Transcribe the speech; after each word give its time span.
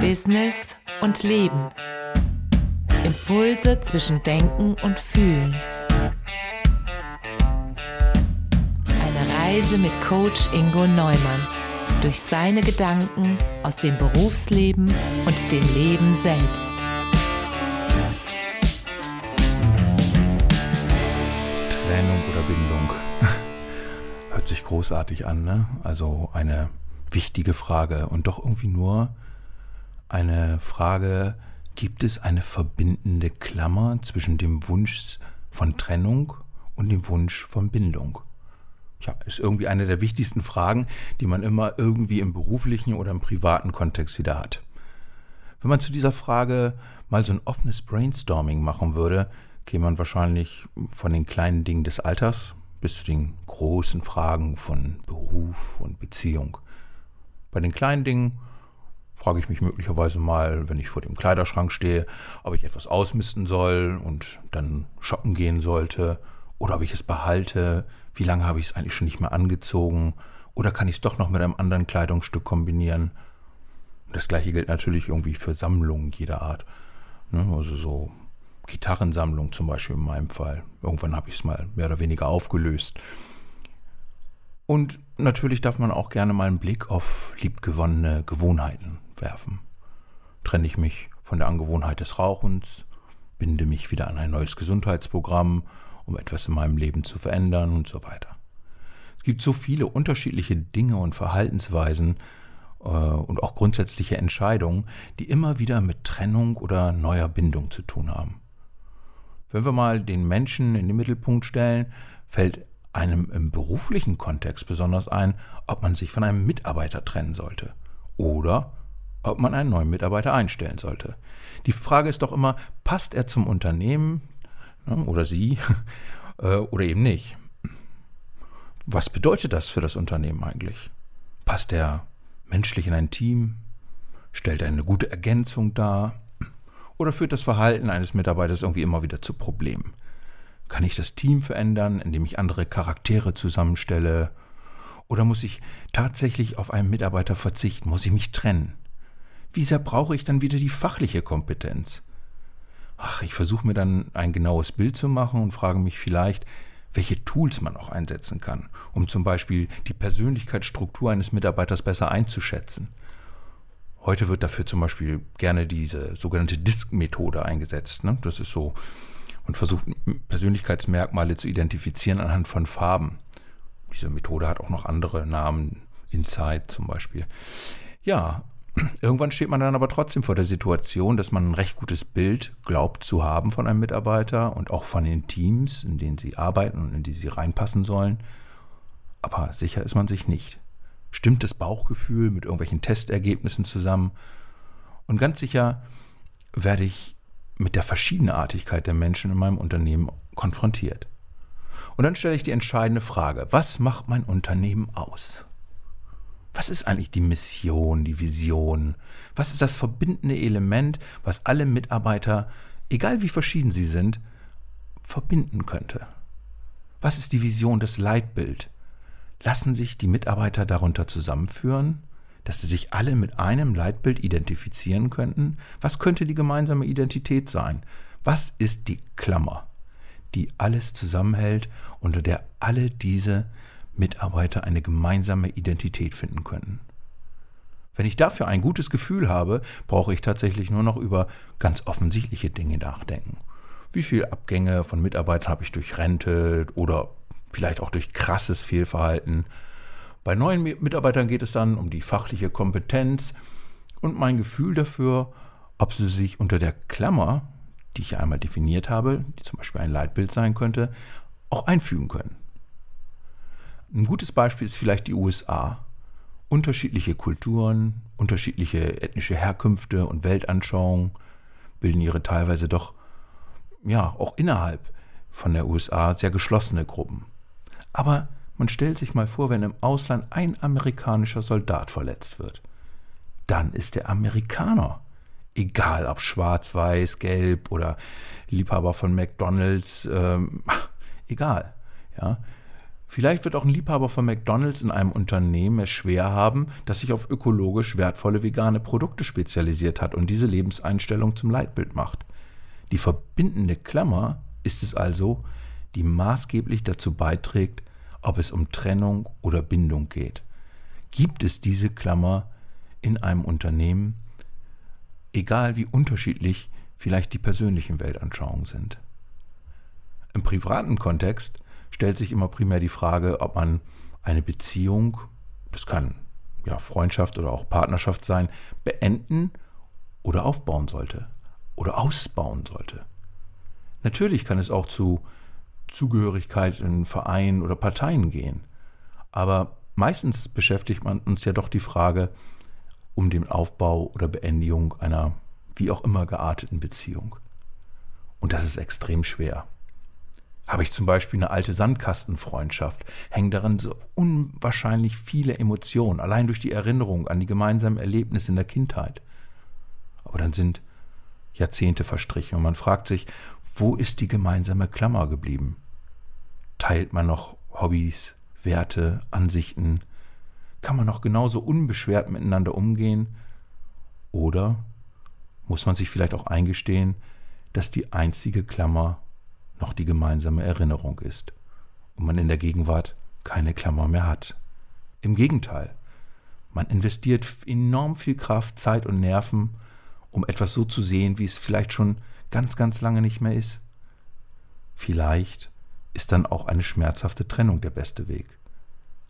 Business 0.00 0.76
und 1.00 1.22
Leben. 1.22 1.70
Impulse 3.04 3.80
zwischen 3.80 4.22
Denken 4.22 4.76
und 4.82 4.98
Fühlen. 4.98 5.56
Eine 8.86 9.34
Reise 9.38 9.78
mit 9.78 9.98
Coach 10.00 10.48
Ingo 10.52 10.86
Neumann 10.86 11.46
durch 12.02 12.20
seine 12.20 12.60
Gedanken 12.60 13.38
aus 13.62 13.76
dem 13.76 13.96
Berufsleben 13.96 14.92
und 15.24 15.50
dem 15.50 15.74
Leben 15.74 16.14
selbst. 16.14 16.74
Trennung 21.70 22.22
oder 22.30 22.42
Bindung. 22.46 22.90
Hört 24.30 24.48
sich 24.48 24.62
großartig 24.64 25.26
an, 25.26 25.44
ne? 25.44 25.66
Also 25.82 26.28
eine 26.34 26.68
wichtige 27.10 27.54
Frage 27.54 28.08
und 28.08 28.26
doch 28.26 28.38
irgendwie 28.38 28.68
nur 28.68 29.14
eine 30.08 30.58
Frage, 30.58 31.36
gibt 31.74 32.04
es 32.04 32.18
eine 32.18 32.42
verbindende 32.42 33.30
Klammer 33.30 33.98
zwischen 34.02 34.38
dem 34.38 34.66
Wunsch 34.68 35.18
von 35.50 35.76
Trennung 35.76 36.34
und 36.76 36.88
dem 36.88 37.06
Wunsch 37.08 37.44
von 37.44 37.70
Bindung? 37.70 38.20
Ja, 39.00 39.14
ist 39.26 39.38
irgendwie 39.38 39.68
eine 39.68 39.86
der 39.86 40.00
wichtigsten 40.00 40.42
Fragen, 40.42 40.86
die 41.20 41.26
man 41.26 41.42
immer 41.42 41.74
irgendwie 41.78 42.20
im 42.20 42.32
beruflichen 42.32 42.94
oder 42.94 43.10
im 43.10 43.20
privaten 43.20 43.72
Kontext 43.72 44.18
wieder 44.18 44.38
hat. 44.38 44.62
Wenn 45.60 45.68
man 45.68 45.80
zu 45.80 45.92
dieser 45.92 46.12
Frage 46.12 46.74
mal 47.10 47.24
so 47.24 47.32
ein 47.32 47.40
offenes 47.44 47.82
Brainstorming 47.82 48.62
machen 48.62 48.94
würde, 48.94 49.30
käme 49.66 49.84
man 49.84 49.98
wahrscheinlich 49.98 50.64
von 50.88 51.12
den 51.12 51.26
kleinen 51.26 51.64
Dingen 51.64 51.84
des 51.84 52.00
Alters 52.00 52.54
bis 52.80 52.98
zu 52.98 53.04
den 53.04 53.34
großen 53.46 54.02
Fragen 54.02 54.56
von 54.56 55.00
Beruf 55.06 55.80
und 55.80 55.98
Beziehung. 55.98 56.58
Bei 57.54 57.60
den 57.60 57.72
kleinen 57.72 58.02
Dingen 58.02 58.36
frage 59.14 59.38
ich 59.38 59.48
mich 59.48 59.60
möglicherweise 59.60 60.18
mal, 60.18 60.68
wenn 60.68 60.80
ich 60.80 60.88
vor 60.88 61.02
dem 61.02 61.14
Kleiderschrank 61.14 61.70
stehe, 61.70 62.04
ob 62.42 62.52
ich 62.54 62.64
etwas 62.64 62.88
ausmisten 62.88 63.46
soll 63.46 64.00
und 64.02 64.40
dann 64.50 64.86
shoppen 64.98 65.34
gehen 65.34 65.62
sollte 65.62 66.18
oder 66.58 66.74
ob 66.74 66.82
ich 66.82 66.92
es 66.92 67.04
behalte, 67.04 67.86
wie 68.12 68.24
lange 68.24 68.44
habe 68.44 68.58
ich 68.58 68.66
es 68.66 68.76
eigentlich 68.76 68.92
schon 68.92 69.04
nicht 69.04 69.20
mehr 69.20 69.32
angezogen 69.32 70.14
oder 70.54 70.72
kann 70.72 70.88
ich 70.88 70.96
es 70.96 71.00
doch 71.00 71.16
noch 71.16 71.30
mit 71.30 71.40
einem 71.40 71.54
anderen 71.56 71.86
Kleidungsstück 71.86 72.42
kombinieren. 72.42 73.12
Das 74.12 74.26
gleiche 74.26 74.52
gilt 74.52 74.66
natürlich 74.66 75.08
irgendwie 75.08 75.34
für 75.34 75.54
Sammlungen 75.54 76.10
jeder 76.10 76.42
Art. 76.42 76.66
Ne, 77.30 77.46
also 77.56 77.76
so 77.76 78.10
Gitarrensammlung 78.66 79.52
zum 79.52 79.68
Beispiel 79.68 79.94
in 79.94 80.02
meinem 80.02 80.28
Fall. 80.28 80.64
Irgendwann 80.82 81.14
habe 81.14 81.28
ich 81.28 81.36
es 81.36 81.44
mal 81.44 81.68
mehr 81.76 81.86
oder 81.86 82.00
weniger 82.00 82.26
aufgelöst. 82.26 82.98
Und 84.66 85.00
natürlich 85.18 85.60
darf 85.60 85.78
man 85.78 85.90
auch 85.90 86.08
gerne 86.08 86.32
mal 86.32 86.48
einen 86.48 86.58
Blick 86.58 86.90
auf 86.90 87.34
liebgewonnene 87.40 88.24
Gewohnheiten 88.24 88.98
werfen. 89.16 89.60
Trenne 90.42 90.66
ich 90.66 90.78
mich 90.78 91.10
von 91.22 91.38
der 91.38 91.48
Angewohnheit 91.48 92.00
des 92.00 92.18
Rauchens, 92.18 92.86
binde 93.38 93.66
mich 93.66 93.90
wieder 93.90 94.08
an 94.08 94.18
ein 94.18 94.30
neues 94.30 94.56
Gesundheitsprogramm, 94.56 95.64
um 96.06 96.18
etwas 96.18 96.48
in 96.48 96.54
meinem 96.54 96.76
Leben 96.76 97.04
zu 97.04 97.18
verändern 97.18 97.74
und 97.74 97.88
so 97.88 98.02
weiter. 98.02 98.36
Es 99.18 99.24
gibt 99.24 99.42
so 99.42 99.52
viele 99.52 99.86
unterschiedliche 99.86 100.56
Dinge 100.56 100.96
und 100.96 101.14
Verhaltensweisen 101.14 102.16
äh, 102.80 102.88
und 102.88 103.42
auch 103.42 103.54
grundsätzliche 103.54 104.18
Entscheidungen, 104.18 104.86
die 105.18 105.24
immer 105.24 105.58
wieder 105.58 105.80
mit 105.80 106.04
Trennung 106.04 106.56
oder 106.56 106.92
neuer 106.92 107.28
Bindung 107.28 107.70
zu 107.70 107.82
tun 107.82 108.10
haben. 108.10 108.40
Wenn 109.50 109.64
wir 109.64 109.72
mal 109.72 110.00
den 110.00 110.26
Menschen 110.26 110.74
in 110.74 110.88
den 110.88 110.96
Mittelpunkt 110.96 111.44
stellen, 111.44 111.92
fällt 112.26 112.66
einem 112.94 113.30
im 113.30 113.50
beruflichen 113.50 114.18
Kontext 114.18 114.66
besonders 114.66 115.08
ein, 115.08 115.34
ob 115.66 115.82
man 115.82 115.94
sich 115.94 116.10
von 116.10 116.24
einem 116.24 116.46
Mitarbeiter 116.46 117.04
trennen 117.04 117.34
sollte 117.34 117.74
oder 118.16 118.72
ob 119.22 119.38
man 119.38 119.54
einen 119.54 119.70
neuen 119.70 119.90
Mitarbeiter 119.90 120.32
einstellen 120.32 120.78
sollte. 120.78 121.16
Die 121.66 121.72
Frage 121.72 122.08
ist 122.08 122.22
doch 122.22 122.32
immer, 122.32 122.56
passt 122.84 123.14
er 123.14 123.26
zum 123.26 123.46
Unternehmen 123.46 124.22
ne, 124.86 124.96
oder 125.04 125.24
sie 125.24 125.58
äh, 126.38 126.56
oder 126.56 126.84
eben 126.84 127.02
nicht? 127.02 127.36
Was 128.86 129.08
bedeutet 129.10 129.52
das 129.52 129.68
für 129.68 129.80
das 129.80 129.96
Unternehmen 129.96 130.44
eigentlich? 130.44 130.90
Passt 131.44 131.72
er 131.72 132.06
menschlich 132.46 132.86
in 132.86 132.94
ein 132.94 133.10
Team? 133.10 133.56
Stellt 134.30 134.62
er 134.62 134.68
eine 134.68 134.84
gute 134.84 135.10
Ergänzung 135.10 135.74
dar? 135.74 136.20
Oder 136.98 137.12
führt 137.12 137.32
das 137.32 137.42
Verhalten 137.42 137.90
eines 137.90 138.14
Mitarbeiters 138.14 138.62
irgendwie 138.62 138.82
immer 138.82 139.02
wieder 139.02 139.22
zu 139.22 139.32
Problemen? 139.32 139.94
Kann 140.68 140.84
ich 140.84 140.94
das 140.94 141.14
Team 141.14 141.42
verändern, 141.42 142.00
indem 142.00 142.24
ich 142.24 142.38
andere 142.38 142.66
Charaktere 142.66 143.34
zusammenstelle? 143.34 144.30
Oder 145.08 145.24
muss 145.24 145.44
ich 145.44 145.60
tatsächlich 145.92 146.58
auf 146.58 146.72
einen 146.72 146.90
Mitarbeiter 146.90 147.36
verzichten? 147.36 147.90
Muss 147.90 148.06
ich 148.06 148.12
mich 148.12 148.32
trennen? 148.32 148.72
wie 149.54 149.64
sehr 149.64 149.78
brauche 149.78 150.14
ich 150.14 150.24
dann 150.24 150.42
wieder 150.42 150.58
die 150.58 150.68
fachliche 150.68 151.22
Kompetenz? 151.22 152.02
Ach, 152.96 153.22
ich 153.22 153.34
versuche 153.34 153.66
mir 153.66 153.74
dann 153.74 154.10
ein 154.12 154.32
genaues 154.32 154.72
Bild 154.72 154.96
zu 154.96 155.08
machen 155.08 155.42
und 155.42 155.52
frage 155.52 155.78
mich 155.78 155.98
vielleicht, 155.98 156.44
welche 156.92 157.24
Tools 157.24 157.60
man 157.60 157.76
auch 157.76 157.88
einsetzen 157.88 158.40
kann, 158.40 158.68
um 158.92 159.08
zum 159.08 159.24
Beispiel 159.24 159.68
die 159.88 159.94
Persönlichkeitsstruktur 159.94 161.10
eines 161.10 161.32
Mitarbeiters 161.32 161.82
besser 161.82 162.10
einzuschätzen. 162.10 162.88
Heute 164.00 164.28
wird 164.28 164.42
dafür 164.42 164.66
zum 164.66 164.80
Beispiel 164.80 165.20
gerne 165.38 165.66
diese 165.66 166.14
sogenannte 166.14 166.58
Disk-Methode 166.58 167.44
eingesetzt. 167.44 168.04
Ne? 168.04 168.18
Das 168.20 168.38
ist 168.38 168.52
so, 168.52 168.74
und 169.46 169.56
versucht 169.56 169.84
Persönlichkeitsmerkmale 170.28 171.36
zu 171.36 171.48
identifizieren 171.48 172.20
anhand 172.20 172.48
von 172.48 172.66
Farben. 172.66 173.18
Diese 173.92 174.08
Methode 174.08 174.48
hat 174.48 174.60
auch 174.60 174.70
noch 174.70 174.86
andere 174.86 175.26
Namen, 175.26 175.82
Insight 176.10 176.70
zum 176.70 176.86
Beispiel. 176.86 177.26
Ja, 178.02 178.44
Irgendwann 179.00 179.30
steht 179.30 179.48
man 179.48 179.60
dann 179.60 179.76
aber 179.76 179.88
trotzdem 179.88 180.24
vor 180.24 180.34
der 180.34 180.44
Situation, 180.44 181.16
dass 181.16 181.30
man 181.30 181.50
ein 181.50 181.54
recht 181.54 181.76
gutes 181.76 182.04
Bild 182.04 182.52
glaubt 182.64 183.04
zu 183.04 183.22
haben 183.22 183.52
von 183.52 183.68
einem 183.68 183.78
Mitarbeiter 183.78 184.56
und 184.56 184.70
auch 184.70 184.84
von 184.84 185.04
den 185.04 185.28
Teams, 185.28 185.84
in 185.84 185.98
denen 185.98 186.18
sie 186.18 186.36
arbeiten 186.36 186.78
und 186.78 186.92
in 186.92 187.02
die 187.04 187.12
sie 187.12 187.28
reinpassen 187.28 187.84
sollen. 187.84 188.18
Aber 189.22 189.52
sicher 189.52 189.84
ist 189.84 189.94
man 189.94 190.08
sich 190.08 190.26
nicht. 190.26 190.58
Stimmt 191.12 191.44
das 191.44 191.54
Bauchgefühl 191.54 192.32
mit 192.32 192.44
irgendwelchen 192.44 192.80
Testergebnissen 192.80 193.64
zusammen? 193.64 194.10
Und 195.06 195.18
ganz 195.18 195.38
sicher 195.38 195.82
werde 196.52 196.82
ich 196.82 197.16
mit 197.56 197.74
der 197.74 197.82
Verschiedenartigkeit 197.82 198.86
der 198.86 198.94
Menschen 198.94 199.30
in 199.30 199.38
meinem 199.38 199.58
Unternehmen 199.58 200.10
konfrontiert. 200.34 201.06
Und 201.96 202.04
dann 202.04 202.16
stelle 202.16 202.34
ich 202.34 202.42
die 202.42 202.50
entscheidende 202.50 203.00
Frage, 203.00 203.46
was 203.50 203.78
macht 203.78 204.08
mein 204.08 204.24
Unternehmen 204.24 204.90
aus? 204.94 205.44
Was 206.52 206.68
ist 206.68 206.84
eigentlich 206.84 207.10
die 207.10 207.20
Mission, 207.20 208.04
die 208.04 208.20
Vision? 208.20 208.94
Was 209.34 209.52
ist 209.52 209.62
das 209.62 209.72
verbindende 209.72 210.36
Element, 210.36 210.98
was 211.22 211.46
alle 211.46 211.66
Mitarbeiter, 211.66 212.48
egal 212.90 213.22
wie 213.22 213.28
verschieden 213.28 213.72
sie 213.72 213.86
sind, 213.86 214.20
verbinden 215.04 215.66
könnte? 215.66 216.06
Was 217.00 217.18
ist 217.18 217.32
die 217.32 217.42
Vision, 217.42 217.80
das 217.80 217.98
Leitbild? 217.98 218.70
Lassen 219.42 219.74
sich 219.74 219.98
die 219.98 220.06
Mitarbeiter 220.06 220.64
darunter 220.64 221.06
zusammenführen, 221.06 222.02
dass 222.44 222.60
sie 222.60 222.66
sich 222.66 222.92
alle 222.92 223.16
mit 223.16 223.38
einem 223.38 223.74
Leitbild 223.74 224.22
identifizieren 224.22 225.10
könnten? 225.10 225.56
Was 225.80 225.98
könnte 225.98 226.26
die 226.26 226.34
gemeinsame 226.34 226.84
Identität 226.84 227.48
sein? 227.48 227.82
Was 228.22 228.54
ist 228.58 228.88
die 228.88 229.00
Klammer, 229.16 229.66
die 230.34 230.48
alles 230.58 230.92
zusammenhält, 230.92 231.68
unter 232.00 232.22
der 232.22 232.44
alle 232.60 232.90
diese 232.90 233.46
Mitarbeiter 233.96 234.64
eine 234.64 234.82
gemeinsame 234.82 235.48
Identität 235.48 236.14
finden 236.14 236.44
können. 236.44 236.80
Wenn 237.94 238.06
ich 238.06 238.16
dafür 238.16 238.48
ein 238.48 238.60
gutes 238.60 238.90
Gefühl 238.90 239.28
habe, 239.28 239.62
brauche 239.86 240.12
ich 240.12 240.20
tatsächlich 240.20 240.70
nur 240.70 240.82
noch 240.82 240.96
über 240.96 241.28
ganz 241.58 241.86
offensichtliche 241.86 242.50
Dinge 242.50 242.78
nachdenken. 242.78 243.36
Wie 243.92 244.02
viele 244.02 244.32
Abgänge 244.32 244.82
von 244.82 245.00
Mitarbeitern 245.00 245.50
habe 245.50 245.62
ich 245.62 245.70
durch 245.70 245.96
Rente 245.96 246.66
oder 246.74 247.10
vielleicht 247.52 247.80
auch 247.80 247.90
durch 247.90 248.12
krasses 248.12 248.62
Fehlverhalten? 248.62 249.44
Bei 250.24 250.34
neuen 250.34 250.62
Mitarbeitern 250.62 251.28
geht 251.28 251.42
es 251.42 251.52
dann 251.52 251.76
um 251.76 251.90
die 251.90 252.00
fachliche 252.00 252.48
Kompetenz 252.48 253.34
und 254.00 254.18
mein 254.18 254.38
Gefühl 254.38 254.74
dafür, 254.74 255.30
ob 255.76 255.92
sie 255.92 256.08
sich 256.08 256.40
unter 256.40 256.58
der 256.58 256.72
Klammer, 256.72 257.46
die 257.96 258.02
ich 258.02 258.16
einmal 258.18 258.38
definiert 258.38 258.88
habe, 258.88 259.26
die 259.38 259.42
zum 259.42 259.58
Beispiel 259.58 259.82
ein 259.82 259.90
Leitbild 259.90 260.30
sein 260.30 260.54
könnte, 260.54 260.94
auch 261.50 261.66
einfügen 261.66 262.08
können. 262.08 262.36
Ein 263.94 264.06
gutes 264.06 264.32
Beispiel 264.32 264.64
ist 264.64 264.76
vielleicht 264.76 265.08
die 265.08 265.14
USA. 265.14 265.84
Unterschiedliche 266.48 267.14
Kulturen, 267.14 268.00
unterschiedliche 268.16 269.02
ethnische 269.02 269.36
Herkünfte 269.36 270.06
und 270.06 270.24
Weltanschauungen 270.24 271.10
bilden 271.80 272.00
ihre 272.00 272.22
teilweise 272.22 272.66
doch, 272.66 272.94
ja, 273.84 274.14
auch 274.18 274.38
innerhalb 274.38 274.80
von 275.30 275.52
der 275.52 275.66
USA 275.66 276.14
sehr 276.14 276.30
geschlossene 276.30 276.86
Gruppen. 276.86 277.26
Aber 277.92 278.28
man 278.56 278.68
stellt 278.68 278.98
sich 278.98 279.14
mal 279.14 279.26
vor, 279.26 279.50
wenn 279.50 279.62
im 279.62 279.74
Ausland 279.80 280.26
ein 280.30 280.56
amerikanischer 280.62 281.42
Soldat 281.42 281.90
verletzt 281.90 282.38
wird. 282.38 282.62
Dann 283.46 283.72
ist 283.72 283.94
der 283.94 284.08
Amerikaner. 284.08 285.00
Egal 285.54 286.06
ob 286.06 286.20
schwarz, 286.20 286.74
weiß, 286.74 287.18
gelb 287.18 287.70
oder 287.70 287.96
Liebhaber 288.48 288.94
von 288.94 289.14
McDonalds, 289.14 290.08
ähm, 290.12 290.62
egal. 291.28 291.74
Ja, 292.20 292.38
Vielleicht 293.14 293.44
wird 293.44 293.54
auch 293.54 293.64
ein 293.64 293.70
Liebhaber 293.70 294.08
von 294.08 294.24
McDonald's 294.24 294.82
in 294.82 294.90
einem 294.90 295.12
Unternehmen 295.12 295.78
es 295.78 295.90
schwer 295.90 296.32
haben, 296.32 296.66
das 296.84 296.98
sich 296.98 297.12
auf 297.12 297.30
ökologisch 297.30 297.96
wertvolle 297.96 298.42
vegane 298.42 298.80
Produkte 298.80 299.22
spezialisiert 299.22 300.02
hat 300.02 300.16
und 300.16 300.30
diese 300.30 300.46
Lebenseinstellung 300.46 301.36
zum 301.36 301.48
Leitbild 301.48 301.94
macht. 301.94 302.26
Die 302.90 302.98
verbindende 302.98 303.76
Klammer 303.76 304.42
ist 304.64 304.82
es 304.82 304.96
also, 304.96 305.44
die 305.94 306.02
maßgeblich 306.02 306.82
dazu 306.82 307.14
beiträgt, 307.14 307.83
ob 308.24 308.38
es 308.38 308.50
um 308.50 308.70
Trennung 308.70 309.28
oder 309.42 309.62
Bindung 309.62 310.08
geht. 310.08 310.42
Gibt 311.10 311.44
es 311.44 311.60
diese 311.60 311.90
Klammer 311.90 312.50
in 313.00 313.18
einem 313.18 313.44
Unternehmen, 313.44 314.16
egal 315.32 315.76
wie 315.76 315.86
unterschiedlich 315.86 316.70
vielleicht 316.96 317.32
die 317.32 317.38
persönlichen 317.38 318.00
Weltanschauungen 318.00 318.64
sind? 318.64 318.98
Im 320.32 320.42
privaten 320.42 320.98
Kontext 320.98 321.58
stellt 321.90 322.16
sich 322.16 322.32
immer 322.32 322.48
primär 322.48 322.80
die 322.80 322.88
Frage, 322.88 323.40
ob 323.40 323.54
man 323.54 323.80
eine 324.22 324.42
Beziehung, 324.42 325.20
das 325.70 325.86
kann 325.86 326.16
ja 326.66 326.78
Freundschaft 326.78 327.38
oder 327.38 327.52
auch 327.52 327.68
Partnerschaft 327.68 328.24
sein, 328.24 328.48
beenden 328.84 329.52
oder 330.22 330.44
aufbauen 330.44 330.88
sollte 330.88 331.28
oder 331.76 331.98
ausbauen 331.98 332.64
sollte. 332.66 333.04
Natürlich 334.02 334.44
kann 334.44 334.58
es 334.58 334.70
auch 334.70 334.86
zu 334.86 335.20
Zugehörigkeit 335.88 336.80
in 336.80 337.04
Vereinen 337.04 337.62
oder 337.62 337.76
Parteien 337.76 338.30
gehen, 338.30 338.64
aber 339.32 339.76
meistens 339.94 340.48
beschäftigt 340.48 341.04
man 341.04 341.18
uns 341.20 341.44
ja 341.44 341.52
doch 341.52 341.68
die 341.68 341.80
Frage 341.80 342.30
um 343.14 343.30
den 343.30 343.48
Aufbau 343.48 344.10
oder 344.14 344.28
Beendigung 344.28 344.94
einer 345.00 345.32
wie 345.76 345.90
auch 345.90 346.04
immer 346.04 346.26
gearteten 346.26 346.80
Beziehung. 346.80 347.36
Und 348.40 348.52
das 348.52 348.64
ist 348.64 348.76
extrem 348.76 349.24
schwer. 349.24 349.66
Habe 350.66 350.82
ich 350.82 350.92
zum 350.92 351.04
Beispiel 351.04 351.38
eine 351.38 351.50
alte 351.50 351.74
Sandkastenfreundschaft, 351.74 353.04
hängen 353.30 353.50
daran 353.50 353.78
so 353.78 353.96
unwahrscheinlich 354.14 355.16
viele 355.16 355.58
Emotionen, 355.58 356.20
allein 356.20 356.46
durch 356.46 356.58
die 356.58 356.72
Erinnerung 356.72 357.28
an 357.28 357.40
die 357.40 357.46
gemeinsamen 357.46 357.98
Erlebnisse 357.98 358.52
in 358.52 358.56
der 358.56 358.64
Kindheit. 358.64 359.20
Aber 360.24 360.38
dann 360.38 360.52
sind 360.52 360.80
Jahrzehnte 361.52 362.02
verstrichen 362.02 362.56
und 362.56 362.62
man 362.62 362.74
fragt 362.74 363.06
sich, 363.06 363.26
wo 363.74 363.96
ist 363.96 364.20
die 364.20 364.28
gemeinsame 364.28 364.86
Klammer 364.86 365.26
geblieben? 365.26 365.76
Teilt 366.78 367.12
man 367.12 367.26
noch 367.26 367.56
Hobbys, 367.72 368.34
Werte, 368.62 369.20
Ansichten? 369.30 370.00
Kann 370.80 370.96
man 370.96 371.06
noch 371.06 371.20
genauso 371.20 371.60
unbeschwert 371.60 372.30
miteinander 372.30 372.74
umgehen? 372.74 373.34
Oder 374.30 374.76
muss 375.66 375.86
man 375.86 375.96
sich 375.96 376.08
vielleicht 376.08 376.34
auch 376.34 376.46
eingestehen, 376.46 377.16
dass 377.72 377.90
die 377.90 378.12
einzige 378.12 378.62
Klammer 378.62 379.18
noch 379.80 379.92
die 379.92 380.04
gemeinsame 380.04 380.62
Erinnerung 380.62 381.18
ist 381.20 381.52
und 382.16 382.26
man 382.26 382.38
in 382.38 382.48
der 382.48 382.58
Gegenwart 382.58 383.16
keine 383.42 383.74
Klammer 383.74 384.08
mehr 384.08 384.26
hat. 384.26 384.56
Im 385.20 385.34
Gegenteil, 385.34 385.94
man 386.72 386.86
investiert 386.86 387.46
enorm 387.66 388.16
viel 388.16 388.36
Kraft, 388.36 388.78
Zeit 388.78 389.06
und 389.06 389.20
Nerven, 389.20 389.70
um 390.30 390.44
etwas 390.46 390.72
so 390.74 390.84
zu 390.84 391.02
sehen, 391.02 391.38
wie 391.38 391.44
es 391.44 391.58
vielleicht 391.58 391.92
schon 391.92 392.18
ganz, 392.54 392.76
ganz 392.76 393.00
lange 393.00 393.20
nicht 393.20 393.40
mehr 393.40 393.52
ist. 393.52 393.80
Vielleicht 394.94 395.72
ist 396.12 396.30
dann 396.30 396.46
auch 396.46 396.66
eine 396.68 396.84
schmerzhafte 396.84 397.48
Trennung 397.48 397.80
der 397.80 397.90
beste 397.90 398.28
Weg. 398.28 398.46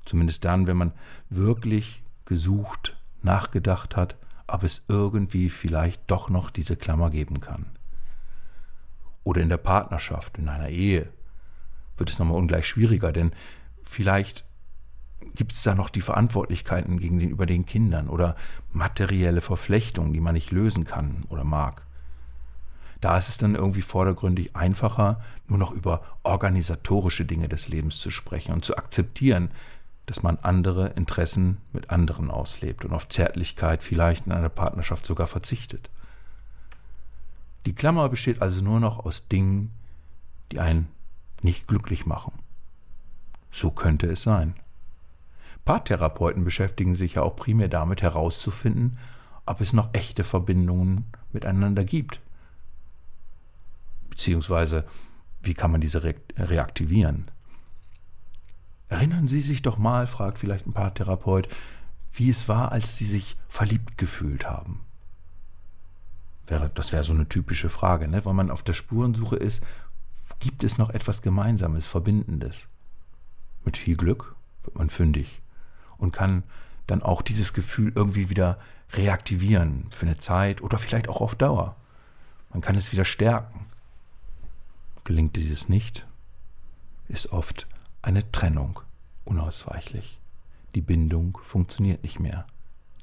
Zumindest 0.04 0.44
dann, 0.44 0.66
wenn 0.66 0.76
man 0.76 0.92
wirklich 1.30 2.02
gesucht, 2.26 2.98
nachgedacht 3.22 3.96
hat, 3.96 4.16
ob 4.46 4.62
es 4.62 4.82
irgendwie 4.88 5.48
vielleicht 5.48 6.02
doch 6.10 6.28
noch 6.28 6.50
diese 6.50 6.76
Klammer 6.76 7.08
geben 7.08 7.40
kann 7.40 7.64
oder 9.22 9.40
in 9.40 9.48
der 9.48 9.56
Partnerschaft, 9.56 10.36
in 10.36 10.50
einer 10.50 10.68
Ehe, 10.68 11.08
wird 11.96 12.10
es 12.10 12.18
nochmal 12.18 12.36
ungleich 12.36 12.68
schwieriger, 12.68 13.10
denn 13.10 13.32
vielleicht 13.84 14.44
gibt 15.34 15.52
es 15.52 15.62
da 15.62 15.74
noch 15.74 15.88
die 15.88 16.02
Verantwortlichkeiten 16.02 16.98
gegenüber 16.98 17.46
den 17.46 17.64
Kindern 17.64 18.10
oder 18.10 18.36
materielle 18.70 19.40
Verflechtungen, 19.40 20.12
die 20.12 20.20
man 20.20 20.34
nicht 20.34 20.50
lösen 20.50 20.84
kann 20.84 21.24
oder 21.30 21.44
mag. 21.44 21.86
Da 23.04 23.18
ist 23.18 23.28
es 23.28 23.36
dann 23.36 23.54
irgendwie 23.54 23.82
vordergründig 23.82 24.56
einfacher, 24.56 25.20
nur 25.46 25.58
noch 25.58 25.72
über 25.72 26.00
organisatorische 26.22 27.26
Dinge 27.26 27.48
des 27.48 27.68
Lebens 27.68 27.98
zu 27.98 28.10
sprechen 28.10 28.54
und 28.54 28.64
zu 28.64 28.78
akzeptieren, 28.78 29.50
dass 30.06 30.22
man 30.22 30.38
andere 30.38 30.86
Interessen 30.96 31.58
mit 31.74 31.90
anderen 31.90 32.30
auslebt 32.30 32.82
und 32.82 32.94
auf 32.94 33.06
Zärtlichkeit 33.08 33.82
vielleicht 33.82 34.24
in 34.24 34.32
einer 34.32 34.48
Partnerschaft 34.48 35.04
sogar 35.04 35.26
verzichtet. 35.26 35.90
Die 37.66 37.74
Klammer 37.74 38.08
besteht 38.08 38.40
also 38.40 38.64
nur 38.64 38.80
noch 38.80 39.04
aus 39.04 39.28
Dingen, 39.28 39.70
die 40.50 40.60
einen 40.60 40.88
nicht 41.42 41.68
glücklich 41.68 42.06
machen. 42.06 42.32
So 43.52 43.70
könnte 43.70 44.06
es 44.06 44.22
sein. 44.22 44.54
Paartherapeuten 45.66 46.42
beschäftigen 46.42 46.94
sich 46.94 47.16
ja 47.16 47.22
auch 47.22 47.36
primär 47.36 47.68
damit 47.68 48.00
herauszufinden, 48.00 48.96
ob 49.44 49.60
es 49.60 49.74
noch 49.74 49.90
echte 49.92 50.24
Verbindungen 50.24 51.04
miteinander 51.34 51.84
gibt. 51.84 52.18
Beziehungsweise, 54.14 54.84
wie 55.42 55.54
kann 55.54 55.72
man 55.72 55.80
diese 55.80 56.04
reaktivieren? 56.04 57.32
Erinnern 58.88 59.26
Sie 59.26 59.40
sich 59.40 59.60
doch 59.60 59.76
mal, 59.76 60.06
fragt 60.06 60.38
vielleicht 60.38 60.68
ein 60.68 60.72
Paartherapeut, 60.72 61.48
wie 62.12 62.30
es 62.30 62.48
war, 62.48 62.70
als 62.70 62.96
Sie 62.96 63.06
sich 63.06 63.36
verliebt 63.48 63.98
gefühlt 63.98 64.48
haben. 64.48 64.82
Wäre, 66.46 66.70
das 66.72 66.92
wäre 66.92 67.02
so 67.02 67.12
eine 67.12 67.28
typische 67.28 67.68
Frage, 67.68 68.06
ne? 68.06 68.24
weil 68.24 68.34
man 68.34 68.52
auf 68.52 68.62
der 68.62 68.74
Spurensuche 68.74 69.34
ist, 69.34 69.64
gibt 70.38 70.62
es 70.62 70.78
noch 70.78 70.90
etwas 70.90 71.20
Gemeinsames, 71.20 71.88
Verbindendes? 71.88 72.68
Mit 73.64 73.76
viel 73.76 73.96
Glück 73.96 74.36
wird 74.62 74.78
man 74.78 74.90
fündig 74.90 75.42
und 75.98 76.12
kann 76.12 76.44
dann 76.86 77.02
auch 77.02 77.20
dieses 77.20 77.52
Gefühl 77.52 77.90
irgendwie 77.96 78.30
wieder 78.30 78.60
reaktivieren 78.92 79.86
für 79.90 80.06
eine 80.06 80.18
Zeit 80.18 80.62
oder 80.62 80.78
vielleicht 80.78 81.08
auch 81.08 81.20
auf 81.20 81.34
Dauer. 81.34 81.74
Man 82.52 82.60
kann 82.60 82.76
es 82.76 82.92
wieder 82.92 83.04
stärken. 83.04 83.66
Gelingt 85.04 85.36
dieses 85.36 85.68
nicht, 85.68 86.06
ist 87.08 87.32
oft 87.32 87.68
eine 88.02 88.30
Trennung 88.32 88.80
unausweichlich. 89.24 90.18
Die 90.74 90.80
Bindung 90.80 91.38
funktioniert 91.42 92.02
nicht 92.02 92.20
mehr. 92.20 92.46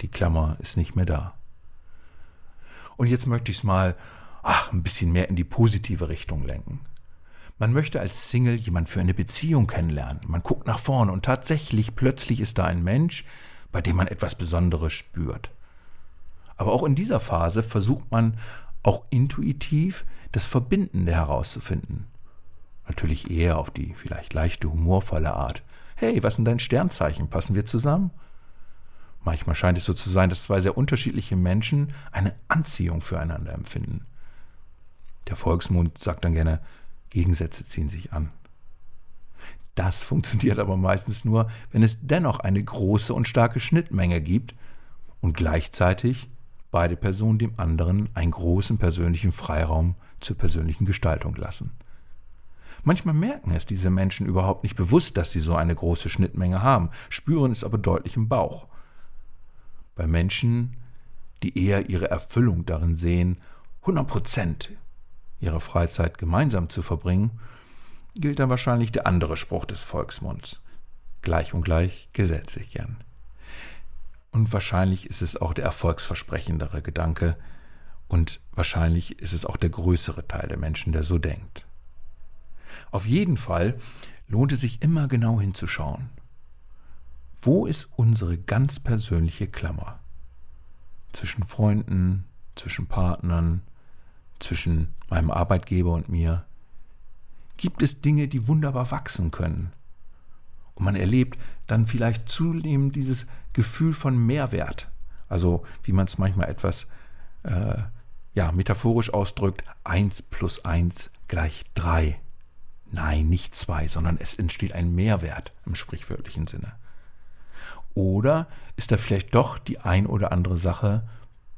Die 0.02 0.08
Klammer 0.08 0.58
ist 0.60 0.78
nicht 0.78 0.96
mehr 0.96 1.06
da. 1.06 1.36
Und 2.98 3.08
jetzt 3.08 3.28
möchte 3.28 3.52
ich 3.52 3.60
es 3.60 3.64
mal 3.64 3.96
ach, 4.44 4.72
ein 4.72 4.84
bisschen 4.84 5.12
mehr 5.12 5.30
in 5.30 5.36
die 5.36 5.44
positive 5.44 6.10
Richtung 6.10 6.44
lenken. 6.44 6.82
Man 7.60 7.74
möchte 7.74 8.00
als 8.00 8.30
Single 8.30 8.56
jemand 8.56 8.90
für 8.90 9.00
eine 9.00 9.14
Beziehung 9.14 9.68
kennenlernen. 9.68 10.22
Man 10.28 10.42
guckt 10.42 10.66
nach 10.66 10.80
vorne 10.80 11.12
und 11.12 11.24
tatsächlich 11.24 11.96
plötzlich 11.96 12.40
ist 12.40 12.58
da 12.58 12.66
ein 12.66 12.84
Mensch, 12.84 13.26
bei 13.72 13.82
dem 13.82 13.96
man 13.96 14.08
etwas 14.08 14.36
Besonderes 14.36 14.94
spürt. 14.94 15.52
Aber 16.58 16.74
auch 16.74 16.84
in 16.84 16.96
dieser 16.96 17.20
Phase 17.20 17.64
versucht 17.64 18.10
man 18.12 18.38
auch 18.84 19.04
intuitiv 19.10 20.06
das 20.32 20.46
Verbindende 20.46 21.14
herauszufinden. 21.14 22.08
Natürlich 22.88 23.30
eher 23.30 23.58
auf 23.58 23.72
die 23.72 23.94
vielleicht 23.94 24.34
leichte 24.34 24.72
humorvolle 24.72 25.34
Art. 25.34 25.64
Hey, 25.96 26.24
was 26.24 26.36
sind 26.36 26.46
dein 26.46 26.60
Sternzeichen? 26.60 27.30
Passen 27.30 27.56
wir 27.56 27.66
zusammen? 27.66 28.12
Manchmal 29.24 29.56
scheint 29.56 29.78
es 29.78 29.86
so 29.86 29.94
zu 29.94 30.10
sein, 30.10 30.30
dass 30.30 30.44
zwei 30.44 30.60
sehr 30.60 30.78
unterschiedliche 30.78 31.36
Menschen 31.36 31.94
eine 32.12 32.34
Anziehung 32.48 33.02
füreinander 33.02 33.54
empfinden. 33.54 34.06
Der 35.28 35.36
Volksmund 35.36 36.00
sagt 36.00 36.26
dann 36.26 36.34
gerne, 36.34 36.60
Gegensätze 37.12 37.66
ziehen 37.66 37.90
sich 37.90 38.14
an. 38.14 38.30
Das 39.76 40.04
funktioniert 40.04 40.60
aber 40.60 40.76
meistens 40.76 41.24
nur, 41.24 41.50
wenn 41.72 41.84
es 41.84 42.00
dennoch 42.02 42.40
eine 42.40 42.64
große 42.64 43.14
und 43.14 43.28
starke 43.28 43.60
Schnittmenge 43.60 44.22
gibt 44.22 44.56
und 45.22 45.38
gleichzeitig 45.38 46.30
beide 46.72 46.96
Personen 46.96 47.38
dem 47.38 47.54
anderen 47.58 48.10
einen 48.16 48.32
großen 48.32 48.78
persönlichen 48.78 49.32
Freiraum 49.32 49.96
zur 50.20 50.38
persönlichen 50.38 50.86
Gestaltung 50.86 51.36
lassen. 51.36 51.72
Manchmal 52.84 53.14
merken 53.14 53.52
es 53.52 53.66
diese 53.66 53.90
Menschen 53.90 54.26
überhaupt 54.26 54.64
nicht 54.64 54.76
bewusst, 54.76 55.18
dass 55.18 55.32
sie 55.32 55.40
so 55.40 55.56
eine 55.56 55.76
große 55.76 56.10
Schnittmenge 56.10 56.64
haben, 56.64 56.90
spüren 57.10 57.52
es 57.52 57.64
aber 57.64 57.78
deutlich 57.78 58.16
im 58.16 58.28
Bauch 58.28 58.68
bei 59.96 60.08
Menschen, 60.08 60.78
die 61.44 61.58
eher 61.64 61.90
ihre 61.90 62.10
Erfüllung 62.10 62.66
darin 62.66 62.96
sehen, 62.96 63.38
100 63.82 64.08
Prozent 64.08 64.72
ihrer 65.40 65.62
Freizeit 65.62 66.18
gemeinsam 66.18 66.70
zu 66.70 66.82
verbringen, 66.82 67.40
gilt 68.16 68.40
dann 68.40 68.50
wahrscheinlich 68.50 68.92
der 68.92 69.08
andere 69.08 69.38
Spruch 69.38 69.66
des 69.66 69.84
Volksmunds. 69.84 70.62
Gleich 71.22 71.54
und 71.54 71.64
gleich 71.64 72.10
gesellt 72.14 72.50
sich 72.50 72.72
gern. 72.72 72.98
Und 74.32 74.54
wahrscheinlich 74.54 75.08
ist 75.08 75.22
es 75.22 75.36
auch 75.36 75.54
der 75.54 75.66
erfolgsversprechendere 75.66 76.82
Gedanke 76.82 77.38
und 78.08 78.40
wahrscheinlich 78.54 79.20
ist 79.20 79.34
es 79.34 79.46
auch 79.46 79.58
der 79.58 79.70
größere 79.70 80.28
Teil 80.28 80.48
der 80.48 80.58
Menschen, 80.58 80.94
der 80.94 81.04
so 81.04 81.18
denkt. 81.18 81.66
Auf 82.92 83.06
jeden 83.06 83.38
Fall 83.38 83.78
lohnt 84.28 84.52
es 84.52 84.62
sich 84.62 84.82
immer 84.82 85.08
genau 85.08 85.40
hinzuschauen. 85.40 86.10
Wo 87.42 87.66
ist 87.66 87.90
unsere 87.96 88.38
ganz 88.38 88.80
persönliche 88.80 89.48
Klammer? 89.48 90.00
Zwischen 91.12 91.44
Freunden, 91.44 92.26
zwischen 92.56 92.88
Partnern, 92.88 93.62
zwischen 94.40 94.94
meinem 95.10 95.32
Arbeitgeber 95.32 95.94
und 95.94 96.08
mir? 96.08 96.46
Gibt 97.58 97.82
es 97.82 98.02
Dinge, 98.02 98.28
die 98.28 98.48
wunderbar 98.48 98.92
wachsen 98.92 99.32
können? 99.32 99.74
Und 100.82 100.86
man 100.86 100.96
erlebt 100.96 101.38
dann 101.68 101.86
vielleicht 101.86 102.28
zunehmend 102.28 102.96
dieses 102.96 103.28
Gefühl 103.54 103.94
von 103.94 104.18
Mehrwert. 104.18 104.90
Also 105.30 105.64
wie 105.84 105.92
man 105.92 106.08
es 106.08 106.18
manchmal 106.18 106.50
etwas 106.50 106.88
äh, 107.44 107.78
ja, 108.34 108.52
metaphorisch 108.52 109.14
ausdrückt, 109.14 109.64
1 109.84 110.24
plus 110.24 110.66
1 110.66 111.12
gleich 111.28 111.66
3. 111.76 112.20
Nein, 112.92 113.30
nicht 113.30 113.56
2, 113.56 113.90
sondern 113.90 114.18
es 114.18 114.34
entsteht 114.34 114.74
ein 114.74 114.96
Mehrwert 114.96 115.54
im 115.68 115.76
sprichwörtlichen 115.76 116.48
Sinne. 116.48 116.74
Oder 117.94 118.48
ist 118.76 118.92
da 118.92 118.98
vielleicht 118.98 119.36
doch 119.36 119.60
die 119.60 119.78
ein 119.78 120.08
oder 120.08 120.32
andere 120.32 120.58
Sache, 120.58 121.08